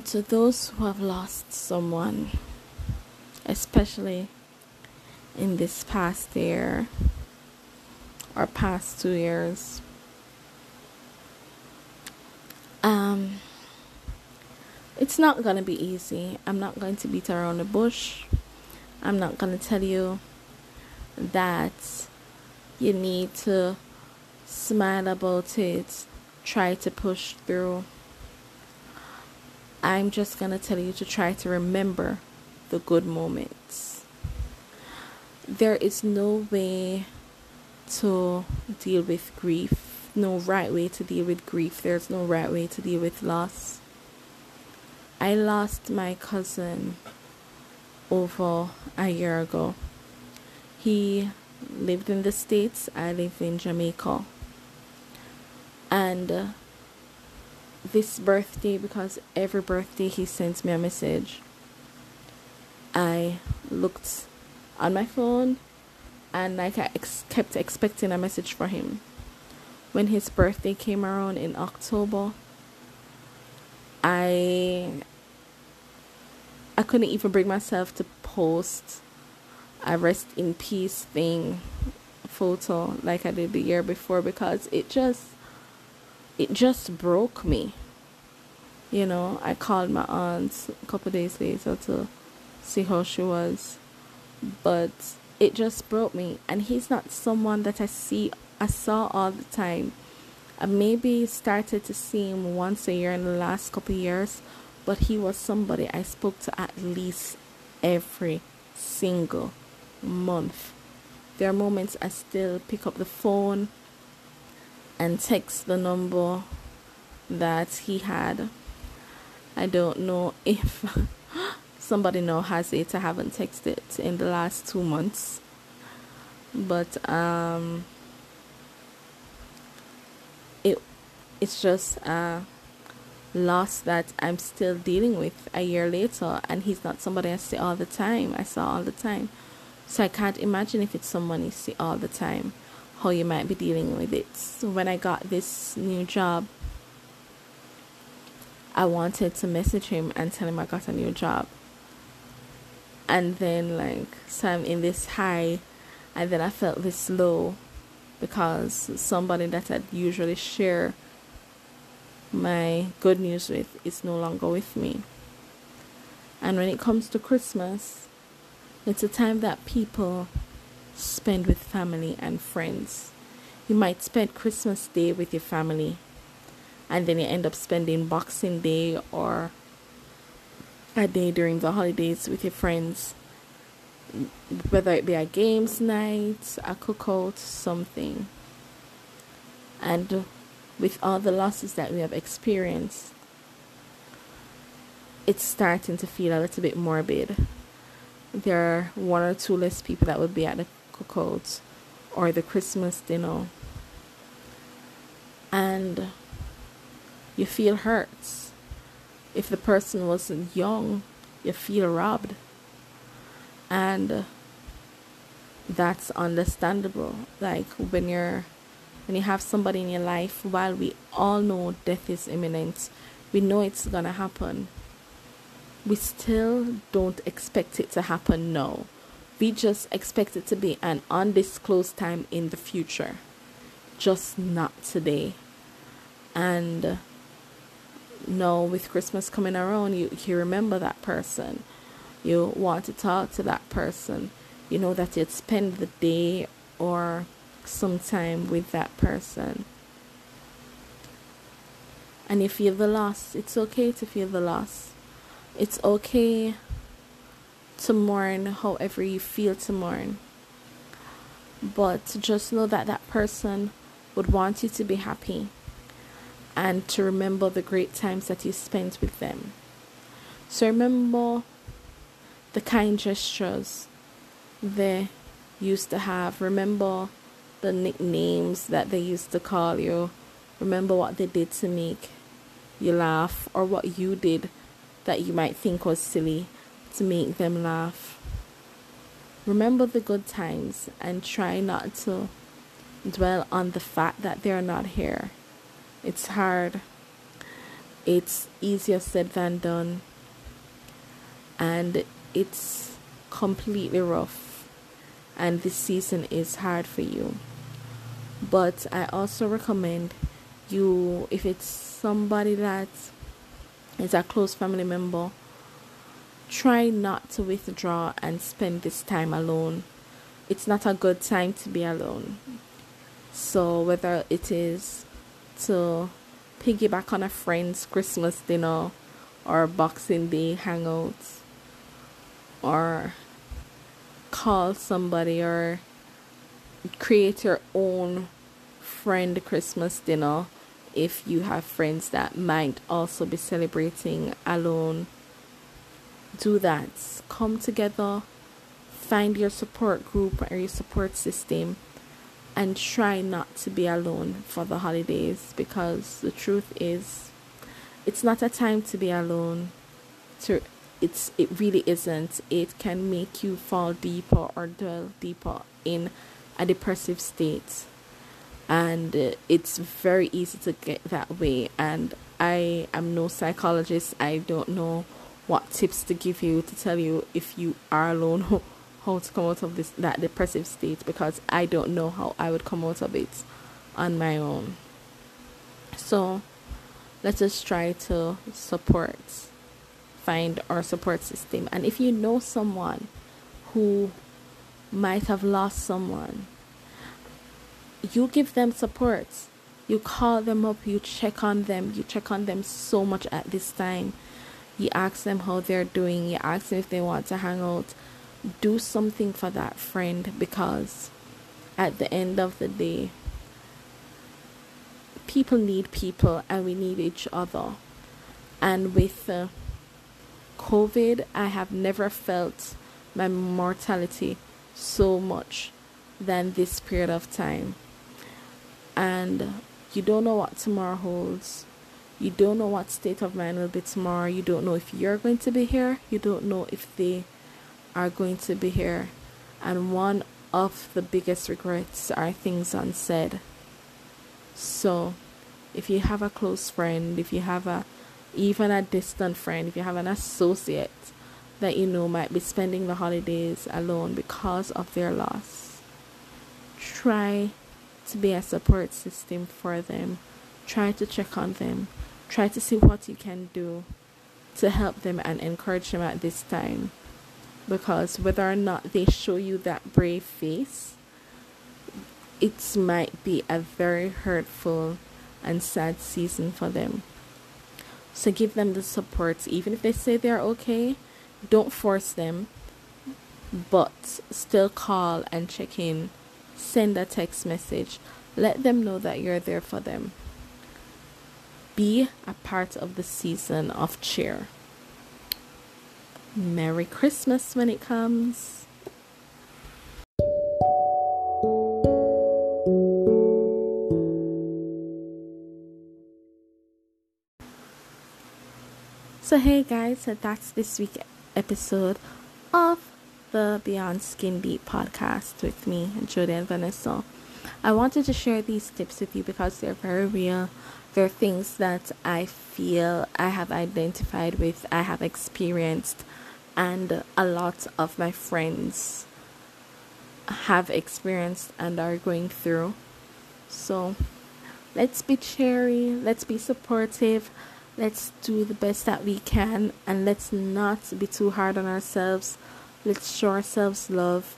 To 0.08 0.22
those 0.22 0.70
who 0.70 0.86
have 0.86 1.02
lost 1.02 1.52
someone, 1.52 2.30
especially 3.46 4.30
in 5.38 5.58
this 5.58 5.84
past 5.84 6.34
year 6.34 6.88
or 8.34 8.48
past 8.48 9.02
two 9.02 9.12
years, 9.12 9.82
um, 12.84 13.34
it's 14.98 15.20
not 15.20 15.44
gonna 15.44 15.62
be 15.62 15.76
easy. 15.76 16.40
I'm 16.48 16.58
not 16.58 16.80
going 16.80 16.96
to 16.98 17.08
beat 17.10 17.30
around 17.30 17.58
the 17.58 17.66
bush. 17.66 18.24
I'm 19.04 19.20
not 19.20 19.38
gonna 19.38 19.58
tell 19.58 19.84
you 19.84 20.20
that 21.18 22.08
you 22.80 22.94
need 22.94 23.34
to 23.44 23.76
smile 24.46 25.10
about 25.10 25.60
it, 25.60 26.06
try 26.46 26.76
to 26.76 26.90
push 26.90 27.34
through 27.46 27.84
I'm 29.84 30.12
just 30.12 30.40
going 30.40 30.52
to 30.52 30.60
tell 30.60 30.80
you 30.80 30.92
to 30.94 31.06
try 31.06 31.34
to 31.34 31.50
remember 31.50 32.20
the 32.70 32.80
good 32.80 33.06
moments. 33.06 34.04
There 35.48 35.76
is 35.76 36.04
no 36.04 36.48
way 36.52 37.06
to 37.92 38.44
deal 38.80 39.02
with 39.02 39.32
grief, 39.36 40.10
no 40.16 40.40
right 40.40 40.74
way 40.74 40.90
to 40.90 41.04
deal 41.04 41.26
with 41.26 41.46
grief. 41.46 41.82
There's 41.82 42.10
no 42.10 42.26
right 42.26 42.52
way 42.52 42.68
to 42.68 42.82
deal 42.82 43.00
with 43.00 43.24
loss. 43.24 43.80
I 45.22 45.36
lost 45.36 45.90
my 45.90 46.16
cousin 46.16 46.98
over 48.12 48.70
a 48.98 49.10
year 49.10 49.40
ago. 49.40 49.74
He 50.78 51.32
lived 51.80 52.10
in 52.10 52.24
the 52.24 52.32
States, 52.32 52.90
I 52.96 53.14
live 53.14 53.42
in 53.42 53.58
Jamaica. 53.58 54.26
And 55.90 56.54
this 57.92 58.20
birthday 58.20 58.78
because 58.78 59.20
every 59.36 59.62
birthday 59.62 60.08
he 60.08 60.26
sends 60.26 60.64
me 60.64 60.72
a 60.72 60.78
message. 60.78 61.42
I 62.94 63.40
looked 63.70 64.26
on 64.80 64.94
my 64.94 65.06
phone 65.06 65.58
and 66.34 66.58
like 66.58 66.78
I 66.78 66.90
ex- 66.96 67.26
kept 67.30 67.56
expecting 67.56 68.12
a 68.12 68.18
message 68.18 68.54
for 68.54 68.68
him. 68.68 69.02
When 69.92 70.08
his 70.08 70.30
birthday 70.30 70.74
came 70.74 71.06
around 71.06 71.38
in 71.38 71.56
October, 71.56 72.34
I 74.04 75.04
I 76.78 76.84
couldn't 76.84 77.10
even 77.10 77.32
bring 77.32 77.48
myself 77.48 77.96
to 77.96 78.04
post 78.22 79.02
a 79.86 79.98
rest 79.98 80.28
in 80.36 80.54
peace 80.54 81.06
thing 81.06 81.62
photo 82.28 82.96
like 83.02 83.26
I 83.26 83.32
did 83.32 83.54
the 83.54 83.62
year 83.62 83.82
before 83.82 84.22
because 84.22 84.70
it 84.72 84.90
just 84.90 85.24
it 86.38 86.54
just 86.54 86.98
broke 86.98 87.44
me. 87.44 87.74
You 88.92 89.06
know, 89.06 89.40
I 89.44 89.54
called 89.54 89.90
my 89.90 90.06
aunt 90.06 90.70
a 90.82 90.86
couple 90.86 91.12
days 91.12 91.42
later 91.42 91.76
to 91.76 92.08
see 92.62 92.84
how 92.84 93.04
she 93.04 93.22
was, 93.22 93.78
but 94.64 94.92
it 95.40 95.54
just 95.54 95.90
broke 95.90 96.14
me. 96.14 96.40
And 96.48 96.64
he's 96.64 96.90
not 96.90 97.12
someone 97.12 97.64
that 97.64 97.82
I 97.82 97.86
see, 97.86 98.32
I 98.60 98.68
saw 98.68 99.08
all 99.08 99.32
the 99.32 99.44
time. 99.46 99.92
I 100.60 100.66
maybe 100.66 101.26
started 101.26 101.84
to 101.86 101.94
see 101.94 102.30
him 102.30 102.56
once 102.56 102.88
a 102.88 102.94
year 102.94 103.12
in 103.12 103.26
the 103.26 103.32
last 103.32 103.72
couple 103.72 103.94
years, 103.94 104.42
but 104.86 105.00
he 105.00 105.18
was 105.18 105.36
somebody 105.36 105.90
I 105.94 106.02
spoke 106.04 106.40
to 106.40 106.60
at 106.60 106.76
least 106.78 107.38
every 107.84 108.42
single 108.74 109.52
month. 110.02 110.72
There 111.38 111.50
are 111.50 111.54
moments 111.54 111.98
I 112.02 112.10
still 112.10 112.60
pick 112.68 112.88
up 112.88 112.96
the 112.96 113.06
phone 113.06 113.68
and 115.00 115.20
text 115.20 115.68
the 115.68 115.78
number 115.78 116.44
that 117.30 117.70
he 117.86 118.00
had. 118.00 118.50
I 119.56 119.66
don't 119.66 120.00
know 120.00 120.34
if 120.46 120.86
somebody 121.80 122.22
now 122.22 122.42
has 122.42 122.74
it. 122.74 122.94
I 122.94 123.00
haven't 123.00 123.34
texted 123.34 124.00
in 124.00 124.18
the 124.18 124.26
last 124.26 124.68
two 124.68 124.84
months. 124.84 125.42
But 126.54 127.10
um 127.10 127.86
it 130.64 130.82
it's 131.40 131.62
just 131.62 131.98
a 131.98 132.44
loss 133.34 133.80
that 133.82 134.14
I'm 134.20 134.38
still 134.38 134.76
dealing 134.76 135.20
with 135.20 135.50
a 135.54 135.62
year 135.62 135.90
later 135.90 136.42
and 136.50 136.64
he's 136.64 136.84
not 136.84 137.02
somebody 137.02 137.30
I 137.32 137.36
see 137.36 137.58
all 137.58 137.76
the 137.76 137.86
time. 137.86 138.34
I 138.38 138.44
saw 138.44 138.76
all 138.76 138.84
the 138.84 138.92
time. 138.92 139.30
So 139.88 140.04
I 140.04 140.10
can't 140.10 140.38
imagine 140.38 140.82
if 140.82 140.94
it's 140.94 141.08
someone 141.08 141.44
you 141.46 141.52
see 141.52 141.76
all 141.80 141.98
the 141.98 142.10
time, 142.10 142.52
how 143.02 143.10
you 143.10 143.26
might 143.26 143.48
be 143.48 143.56
dealing 143.56 143.98
with 143.98 144.14
it. 144.14 144.36
So 144.36 144.70
when 144.70 144.88
I 144.88 144.98
got 144.98 145.30
this 145.30 145.78
new 145.78 146.04
job, 146.04 146.48
I 148.76 148.86
wanted 148.86 149.36
to 149.36 149.48
message 149.48 149.86
him 149.88 150.12
and 150.16 150.32
tell 150.32 150.48
him 150.48 150.60
I 150.60 150.66
got 150.66 150.88
a 150.88 150.92
new 150.92 151.12
job. 151.12 151.48
And 153.08 153.38
then 153.38 153.78
like 153.78 154.18
so 154.28 154.50
I'm 154.50 154.66
in 154.66 154.82
this 154.82 155.06
high 155.06 155.60
and 156.16 156.30
then 156.30 156.42
I 156.42 156.50
felt 156.50 156.82
this 156.82 157.10
low 157.10 157.56
because 158.20 158.74
somebody 158.96 159.46
that 159.46 159.70
I'd 159.70 159.84
usually 159.92 160.36
share 160.36 160.94
my 162.32 162.88
good 163.00 163.20
news 163.20 163.50
with 163.50 163.80
is 163.86 164.04
no 164.04 164.18
longer 164.18 164.48
with 164.48 164.76
me. 164.76 165.02
And 166.42 166.58
when 166.58 166.70
it 166.70 166.80
comes 166.80 167.10
to 167.10 167.20
Christmas, 167.20 168.08
it's 168.86 169.04
a 169.04 169.08
time 169.08 169.40
that 169.42 169.66
people 169.66 170.28
spend 170.98 171.48
with 171.48 171.58
family 171.58 172.16
and 172.20 172.42
friends. 172.42 173.12
You 173.68 173.76
might 173.76 174.02
spend 174.02 174.34
Christmas 174.34 174.88
Day 174.88 175.12
with 175.12 175.34
your 175.34 175.42
family, 175.42 175.98
and 176.90 177.06
then 177.06 177.20
you 177.20 177.26
end 177.26 177.46
up 177.46 177.56
spending 177.56 178.08
Boxing 178.08 178.62
Day 178.62 179.00
or 179.12 179.52
a 180.96 181.08
day 181.08 181.32
during 181.32 181.60
the 181.60 181.74
holidays 181.74 182.28
with 182.28 182.44
your 182.44 182.52
friends, 182.52 183.14
whether 184.70 184.94
it 184.94 185.06
be 185.06 185.14
a 185.14 185.26
games 185.26 185.80
night, 185.80 186.58
a 186.64 186.76
cookout, 186.76 187.38
something. 187.38 188.28
And 189.82 190.26
with 190.80 190.98
all 191.04 191.20
the 191.20 191.32
losses 191.32 191.74
that 191.74 191.94
we 191.94 192.00
have 192.00 192.14
experienced, 192.14 193.14
it's 195.28 195.44
starting 195.44 195.98
to 195.98 196.08
feel 196.08 196.38
a 196.38 196.40
little 196.40 196.64
bit 196.64 196.78
morbid 196.78 197.48
there 198.44 198.58
are 198.58 198.92
one 198.96 199.22
or 199.22 199.34
two 199.34 199.56
less 199.56 199.82
people 199.82 200.06
that 200.06 200.20
would 200.20 200.34
be 200.34 200.46
at 200.46 200.58
the 200.58 200.66
cookout 200.98 201.60
or 202.16 202.32
the 202.32 202.42
Christmas 202.42 203.02
dinner. 203.02 203.48
And 205.52 206.08
you 207.36 207.46
feel 207.46 207.78
hurt. 207.78 208.10
If 209.34 209.50
the 209.50 209.58
person 209.58 210.08
wasn't 210.08 210.56
young, 210.56 211.04
you 211.44 211.54
feel 211.54 211.94
robbed. 211.94 212.36
And 213.70 214.26
that's 215.70 216.12
understandable. 216.12 217.16
Like 217.40 217.68
when 217.92 218.10
you're 218.10 218.46
when 219.06 219.16
you 219.16 219.22
have 219.22 219.42
somebody 219.42 219.82
in 219.82 219.90
your 219.90 220.02
life, 220.02 220.44
while 220.44 220.76
we 220.76 220.94
all 221.14 221.42
know 221.42 221.76
death 221.86 222.10
is 222.10 222.28
imminent, 222.28 222.90
we 223.32 223.40
know 223.40 223.62
it's 223.62 223.88
gonna 223.88 224.12
happen 224.12 224.68
we 225.88 225.96
still 225.96 226.76
don't 226.92 227.22
expect 227.26 227.80
it 227.80 227.92
to 227.92 228.04
happen 228.04 228.52
now. 228.52 228.86
We 229.40 229.52
just 229.52 229.88
expect 229.92 230.36
it 230.36 230.48
to 230.48 230.56
be 230.56 230.78
an 230.82 231.02
undisclosed 231.12 231.96
time 231.96 232.26
in 232.32 232.50
the 232.50 232.58
future, 232.58 233.16
just 233.98 234.40
not 234.40 234.72
today. 234.84 235.34
And 236.34 236.98
now, 238.28 238.64
with 238.64 238.90
Christmas 238.90 239.30
coming 239.30 239.56
around, 239.56 239.94
you, 239.96 240.10
you 240.26 240.38
remember 240.38 240.80
that 240.80 241.02
person. 241.02 241.64
You 242.24 242.54
want 242.56 242.86
to 242.86 242.94
talk 242.94 243.32
to 243.34 243.44
that 243.44 243.68
person. 243.70 244.32
You 244.70 244.80
know 244.80 244.94
that 244.94 245.16
you'd 245.16 245.32
spend 245.32 245.78
the 245.78 245.88
day 246.00 246.48
or 246.80 247.26
some 247.64 248.00
time 248.00 248.50
with 248.50 248.72
that 248.72 248.96
person. 248.98 249.66
And 252.28 252.42
if 252.42 252.60
you 252.60 252.72
feel 252.72 252.76
the 252.76 252.88
loss. 252.88 253.36
It's 253.36 253.56
okay 253.56 253.92
to 253.92 254.06
feel 254.06 254.28
the 254.28 254.42
loss 254.42 254.88
it's 255.58 255.80
okay 255.84 256.54
to 257.78 257.94
mourn 257.94 258.48
however 258.48 259.04
you 259.04 259.20
feel 259.20 259.56
to 259.56 259.74
mourn. 259.74 260.18
But 261.62 262.18
just 262.20 262.54
know 262.54 262.68
that 262.68 262.88
that 262.88 263.08
person 263.10 263.72
would 264.16 264.28
want 264.28 264.64
you 264.64 264.70
to 264.70 264.84
be 264.84 264.96
happy 264.96 265.48
and 266.56 266.88
to 266.88 267.04
remember 267.04 267.50
the 267.50 267.62
great 267.62 267.94
times 267.94 268.28
that 268.28 268.46
you 268.46 268.52
spent 268.52 269.00
with 269.00 269.20
them. 269.20 269.54
So 270.50 270.68
remember 270.68 271.44
the 272.54 272.62
kind 272.62 272.98
gestures 272.98 273.88
they 274.62 275.10
used 275.60 275.90
to 275.92 276.00
have. 276.00 276.42
Remember 276.42 277.10
the 277.62 277.74
nicknames 277.74 278.68
that 278.68 278.90
they 278.90 279.00
used 279.00 279.32
to 279.32 279.40
call 279.40 279.80
you. 279.80 280.10
Remember 280.60 280.96
what 280.96 281.18
they 281.18 281.28
did 281.28 281.52
to 281.52 281.68
make 281.68 282.10
you 282.80 282.94
laugh 282.94 283.50
or 283.54 283.66
what 283.66 284.00
you 284.00 284.16
did 284.16 284.50
that 285.06 285.22
you 285.22 285.34
might 285.34 285.56
think 285.56 285.86
was 285.86 286.00
silly 286.00 286.48
to 286.98 287.04
make 287.04 287.38
them 287.38 287.64
laugh. 287.64 288.20
Remember 289.46 289.86
the 289.86 290.00
good 290.00 290.28
times 290.28 290.90
and 291.00 291.24
try 291.24 291.60
not 291.60 291.96
to 291.96 292.28
dwell 293.10 293.48
on 293.52 293.72
the 293.72 293.80
fact 293.80 294.22
that 294.22 294.44
they're 294.44 294.62
not 294.62 294.88
here. 294.88 295.32
It's 296.04 296.28
hard. 296.28 296.82
It's 298.06 298.48
easier 298.62 299.00
said 299.00 299.32
than 299.32 299.60
done. 299.60 300.02
And 301.60 302.04
it's 302.34 302.98
completely 303.30 304.00
rough. 304.00 304.68
And 305.38 305.62
this 305.62 305.76
season 305.76 306.26
is 306.30 306.58
hard 306.58 306.86
for 306.86 307.02
you. 307.02 307.36
But 308.42 308.86
I 308.92 309.06
also 309.06 309.48
recommend 309.48 310.14
you, 310.70 311.28
if 311.32 311.46
it's 311.46 311.66
somebody 311.66 312.56
that's 312.56 313.12
a 314.00 314.24
close 314.24 314.54
family 314.54 314.84
member, 314.84 315.32
try 316.50 316.90
not 316.90 317.30
to 317.32 317.44
withdraw 317.44 318.14
and 318.22 318.42
spend 318.42 318.82
this 318.82 319.04
time 319.04 319.34
alone. 319.34 319.84
It's 320.50 320.68
not 320.68 320.86
a 320.86 320.94
good 320.94 321.22
time 321.22 321.54
to 321.54 321.70
be 321.70 321.84
alone. 321.84 322.38
So, 323.34 323.82
whether 323.82 324.24
it 324.30 324.52
is 324.52 325.06
to 325.66 326.10
piggyback 326.60 327.14
on 327.14 327.24
a 327.24 327.30
friend's 327.30 327.86
Christmas 327.86 328.42
dinner 328.42 328.92
or 329.46 329.68
Boxing 329.68 330.30
Day 330.30 330.56
hangouts 330.56 331.40
or 332.62 333.14
call 334.32 334.74
somebody 334.74 335.42
or 335.42 335.80
create 337.00 337.44
your 337.44 337.60
own 337.74 338.28
friend 338.80 339.44
Christmas 339.44 340.00
dinner 340.00 340.46
if 340.94 341.24
you 341.28 341.42
have 341.42 341.64
friends 341.64 342.10
that 342.10 342.38
might 342.38 342.80
also 342.90 343.26
be 343.26 343.38
celebrating 343.38 344.34
alone, 344.46 345.06
do 346.40 346.60
that. 346.60 346.90
Come 347.30 347.60
together, 347.60 348.22
find 348.92 349.38
your 349.38 349.50
support 349.50 350.06
group 350.12 350.50
or 350.52 350.56
your 350.56 350.68
support 350.68 351.16
system, 351.16 351.78
and 352.56 352.76
try 352.76 353.22
not 353.22 353.56
to 353.58 353.70
be 353.70 353.88
alone 353.88 354.44
for 354.48 354.66
the 354.66 354.80
holidays 354.80 355.54
because 355.56 356.22
the 356.22 356.32
truth 356.32 356.74
is, 356.80 357.30
it's 358.06 358.24
not 358.24 358.42
a 358.42 358.50
time 358.50 358.82
to 358.84 358.98
be 358.98 359.12
alone. 359.12 359.72
To 360.42 360.62
it's 361.00 361.32
it 361.38 361.60
really 361.60 361.84
isn't. 361.86 362.42
It 362.50 362.78
can 362.80 363.10
make 363.10 363.44
you 363.44 363.56
fall 363.56 363.94
deeper 363.94 364.50
or 364.56 364.68
dwell 364.68 365.12
deeper 365.20 365.62
in 365.86 366.10
a 366.58 366.66
depressive 366.66 367.20
state 367.20 367.86
and 368.70 369.16
uh, 369.16 369.32
it's 369.48 369.78
very 369.78 370.30
easy 370.32 370.58
to 370.58 370.74
get 370.74 371.04
that 371.06 371.40
way 371.40 371.70
and 371.78 372.14
i 372.40 372.88
am 372.94 373.16
no 373.16 373.28
psychologist 373.28 374.14
i 374.20 374.38
don't 374.38 374.68
know 374.68 375.06
what 375.48 375.70
tips 375.72 376.04
to 376.04 376.14
give 376.14 376.44
you 376.44 376.62
to 376.62 376.76
tell 376.76 377.00
you 377.00 377.26
if 377.34 377.58
you 377.58 377.76
are 377.92 378.12
alone 378.12 378.42
how 379.06 379.20
to 379.20 379.32
come 379.32 379.46
out 379.46 379.64
of 379.64 379.76
this 379.76 379.90
that 379.92 380.20
depressive 380.20 380.68
state 380.68 381.06
because 381.06 381.42
I 381.50 381.66
don't 381.66 381.96
know 381.96 382.10
how 382.10 382.36
I 382.38 382.52
would 382.52 382.66
come 382.66 382.84
out 382.84 383.02
of 383.02 383.16
it 383.16 383.44
on 383.96 384.18
my 384.18 384.38
own. 384.38 384.76
So 385.96 386.42
let's 387.24 387.64
try 387.64 387.94
to 387.94 388.38
support 388.54 389.18
find 390.24 390.60
our 390.70 390.84
support 390.84 391.24
system. 391.24 391.70
And 391.72 391.86
if 391.86 392.02
you 392.02 392.12
know 392.12 392.40
someone 392.40 393.08
who 393.74 394.12
might 394.92 395.24
have 395.24 395.44
lost 395.44 395.80
someone 395.80 396.48
you 398.14 398.28
give 398.28 398.54
them 398.54 398.72
support. 398.72 399.28
You 399.88 400.00
call 400.00 400.42
them 400.42 400.66
up 400.66 400.78
you 400.86 401.00
check 401.00 401.44
on 401.46 401.64
them 401.64 401.94
you 401.96 402.04
check 402.04 402.30
on 402.30 402.46
them 402.46 402.62
so 402.62 403.06
much 403.06 403.26
at 403.32 403.46
this 403.46 403.72
time 403.72 404.12
you 404.78 404.90
ask 404.94 405.24
them 405.24 405.40
how 405.40 405.60
they're 405.60 405.84
doing. 405.84 406.30
You 406.30 406.38
ask 406.42 406.70
them 406.70 406.80
if 406.80 406.90
they 406.90 407.02
want 407.02 407.26
to 407.28 407.38
hang 407.38 407.62
out. 407.62 407.94
Do 408.62 408.80
something 408.80 409.34
for 409.34 409.50
that 409.50 409.76
friend 409.78 410.32
because 410.38 411.10
at 411.78 411.98
the 411.98 412.12
end 412.14 412.40
of 412.40 412.60
the 412.60 412.68
day 412.68 413.10
people 415.26 415.58
need 415.58 415.92
people 415.92 416.44
and 416.48 416.64
we 416.64 416.74
need 416.74 417.00
each 417.00 417.28
other. 417.34 417.74
And 418.62 418.96
with 418.96 419.30
uh, 419.30 419.48
covid 420.58 421.24
i 421.36 421.46
have 421.46 421.72
never 421.72 422.10
felt 422.10 422.76
my 423.14 423.28
mortality 423.28 424.36
so 424.74 425.20
much 425.20 425.72
than 426.20 426.54
this 426.54 426.80
period 426.80 427.10
of 427.10 427.32
time. 427.32 427.76
And 428.96 429.54
you 429.94 430.02
don't 430.02 430.24
know 430.24 430.36
what 430.36 430.58
tomorrow 430.58 430.96
holds 430.96 431.66
you 432.20 432.32
don't 432.32 432.58
know 432.58 432.68
what 432.68 432.90
state 432.90 433.22
of 433.22 433.36
mind 433.36 433.58
will 433.58 433.68
be 433.68 433.82
tomorrow 433.82 434.26
you 434.26 434.42
don't 434.42 434.66
know 434.66 434.74
if 434.74 434.94
you're 434.94 435.18
going 435.18 435.38
to 435.38 435.52
be 435.52 435.66
here 435.66 436.00
you 436.10 436.20
don't 436.20 436.44
know 436.44 436.68
if 436.72 436.94
they 436.96 437.24
are 437.98 438.12
going 438.12 438.38
to 438.38 438.54
be 438.54 438.70
here. 438.70 439.10
And 439.64 439.92
one 439.92 440.24
of 440.54 440.90
the 440.94 441.02
biggest 441.02 441.50
regrets 441.50 442.12
are 442.12 442.32
things 442.32 442.76
unsaid. 442.76 443.40
So, 444.54 445.16
if 445.74 445.90
you 445.90 446.00
have 446.00 446.22
a 446.22 446.30
close 446.30 446.70
friend, 446.70 447.18
if 447.18 447.34
you 447.34 447.42
have 447.42 447.66
a 447.66 447.86
even 448.36 448.70
a 448.70 448.84
distant 448.84 449.36
friend, 449.36 449.68
if 449.68 449.76
you 449.76 449.82
have 449.82 449.96
an 449.96 450.08
associate 450.08 450.92
that 451.60 451.76
you 451.76 451.88
know 451.88 452.08
might 452.08 452.32
be 452.32 452.40
spending 452.40 452.86
the 452.86 452.96
holidays 452.96 453.68
alone 453.72 454.14
because 454.14 454.70
of 454.72 454.94
their 454.94 455.12
loss, 455.12 455.82
try 456.80 457.50
to 458.08 458.18
be 458.18 458.32
a 458.32 458.44
support 458.44 458.94
system 458.94 459.48
for 459.48 459.82
them. 459.82 460.20
Try 460.68 460.92
to 460.92 461.06
check 461.08 461.38
on 461.38 461.54
them. 461.54 461.88
Try 462.30 462.50
to 462.50 462.62
see 462.62 462.78
what 462.78 463.08
you 463.10 463.16
can 463.16 463.50
do 463.54 463.84
to 464.58 464.70
help 464.70 465.02
them 465.02 465.20
and 465.26 465.40
encourage 465.40 465.90
them 465.92 466.02
at 466.02 466.22
this 466.22 466.44
time 466.44 466.92
because 467.68 468.20
whether 468.20 468.50
or 468.50 468.56
not 468.56 468.92
they 468.94 469.06
show 469.06 469.36
you 469.36 469.58
that 469.60 469.94
brave 469.94 470.24
face, 470.24 470.96
it 472.40 472.76
might 472.78 473.24
be 473.24 473.44
a 473.50 473.60
very 473.60 474.10
hurtful 474.10 474.98
and 475.44 475.62
sad 475.62 476.00
season 476.00 476.52
for 476.52 476.70
them. 476.70 477.02
So 478.14 478.32
give 478.32 478.54
them 478.54 478.74
the 478.74 478.84
support, 478.84 479.48
even 479.48 479.74
if 479.74 479.82
they 479.82 479.92
say 479.92 480.18
they're 480.18 480.42
okay, 480.42 480.96
don't 481.50 481.72
force 481.72 482.12
them, 482.12 482.48
but 483.70 484.22
still 484.32 484.70
call 484.70 485.24
and 485.32 485.50
check 485.50 485.78
in, 485.78 486.10
send 486.56 486.98
a 486.98 487.06
text 487.06 487.46
message, 487.46 488.00
let 488.36 488.64
them 488.64 488.84
know 488.84 488.98
that 488.98 489.20
you're 489.20 489.40
there 489.40 489.62
for 489.62 489.80
them. 489.80 490.12
Be 491.78 492.10
a 492.26 492.34
part 492.34 492.76
of 492.76 492.96
the 492.96 493.04
season 493.04 493.70
of 493.70 494.02
cheer. 494.02 494.48
Merry 496.36 496.86
Christmas 496.86 497.56
when 497.56 497.70
it 497.70 497.80
comes. 497.82 498.66
So, 509.22 509.38
hey 509.38 509.62
guys, 509.62 510.00
so 510.00 510.18
that's 510.20 510.50
this 510.50 510.80
week 510.80 510.98
episode 511.36 512.00
of 512.52 512.92
the 513.32 513.62
Beyond 513.64 514.02
Skin 514.02 514.42
Deep 514.42 514.66
podcast 514.66 515.44
with 515.44 515.68
me, 515.68 515.92
Jody 516.08 516.34
and 516.34 516.48
Vanessa. 516.48 517.04
I 517.64 517.72
wanted 517.72 518.06
to 518.06 518.14
share 518.14 518.42
these 518.42 518.70
tips 518.70 519.00
with 519.00 519.16
you 519.16 519.24
because 519.24 519.60
they're 519.60 519.74
very 519.74 520.06
real. 520.06 520.50
They're 520.94 521.10
things 521.10 521.58
that 521.58 521.92
I 522.04 522.26
feel 522.26 523.06
I 523.18 523.30
have 523.30 523.52
identified 523.52 524.36
with, 524.36 524.66
I 524.72 524.82
have 524.82 525.02
experienced, 525.02 526.04
and 526.56 527.04
a 527.16 527.26
lot 527.26 527.68
of 527.78 528.00
my 528.00 528.12
friends 528.12 529.06
have 530.28 530.70
experienced 530.70 531.52
and 531.60 531.80
are 531.80 531.98
going 531.98 532.30
through. 532.30 532.74
So 533.48 533.96
let's 534.76 535.02
be 535.02 535.18
cheery, 535.18 535.92
let's 535.92 536.24
be 536.24 536.38
supportive, 536.38 537.30
let's 537.78 538.12
do 538.24 538.44
the 538.44 538.54
best 538.56 538.86
that 538.88 539.06
we 539.06 539.20
can, 539.20 539.74
and 539.86 540.04
let's 540.04 540.34
not 540.34 540.80
be 540.98 541.08
too 541.08 541.30
hard 541.32 541.58
on 541.58 541.66
ourselves. 541.66 542.38
Let's 542.86 543.16
show 543.16 543.30
ourselves 543.30 543.90
love. 543.90 544.36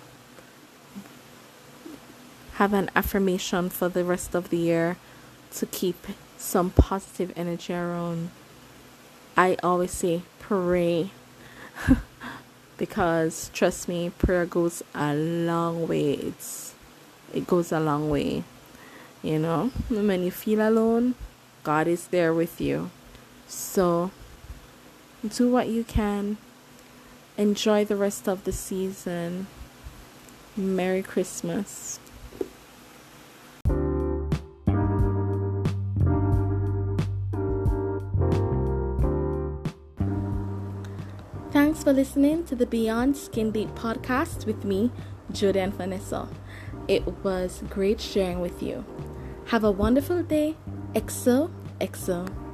Have 2.59 2.73
an 2.73 2.91
affirmation 2.93 3.69
for 3.69 3.87
the 3.87 4.03
rest 4.03 4.35
of 4.35 4.49
the 4.49 4.57
year 4.57 4.97
to 5.55 5.65
keep 5.65 5.95
some 6.37 6.71
positive 6.71 7.31
energy 7.37 7.73
around. 7.73 8.31
I 9.37 9.55
always 9.63 9.91
say 9.91 10.23
pray. 10.39 11.11
because 12.77 13.49
trust 13.53 13.87
me, 13.87 14.09
prayer 14.09 14.45
goes 14.45 14.83
a 14.93 15.15
long 15.15 15.87
way. 15.87 16.15
It's 16.15 16.73
it 17.33 17.47
goes 17.47 17.71
a 17.71 17.79
long 17.79 18.09
way. 18.09 18.43
You 19.23 19.39
know, 19.39 19.71
when 19.87 20.21
you 20.23 20.31
feel 20.31 20.59
alone, 20.59 21.15
God 21.63 21.87
is 21.87 22.07
there 22.07 22.33
with 22.33 22.59
you. 22.59 22.91
So 23.47 24.11
do 25.25 25.49
what 25.49 25.69
you 25.69 25.85
can. 25.85 26.35
Enjoy 27.37 27.85
the 27.85 27.95
rest 27.95 28.27
of 28.27 28.43
the 28.43 28.51
season. 28.51 29.47
Merry 30.57 31.01
Christmas. 31.01 32.01
For 41.89 41.93
listening 41.93 42.43
to 42.43 42.55
the 42.55 42.67
Beyond 42.67 43.17
Skin 43.17 43.49
Deep 43.49 43.69
podcast 43.69 44.45
with 44.45 44.63
me, 44.63 44.91
and 45.55 45.73
Vanessa. 45.73 46.29
It 46.87 47.03
was 47.23 47.63
great 47.67 47.99
sharing 47.99 48.41
with 48.41 48.61
you. 48.61 48.85
Have 49.47 49.63
a 49.63 49.71
wonderful 49.71 50.21
day. 50.21 50.55
XO, 50.93 51.49
XO. 51.81 52.48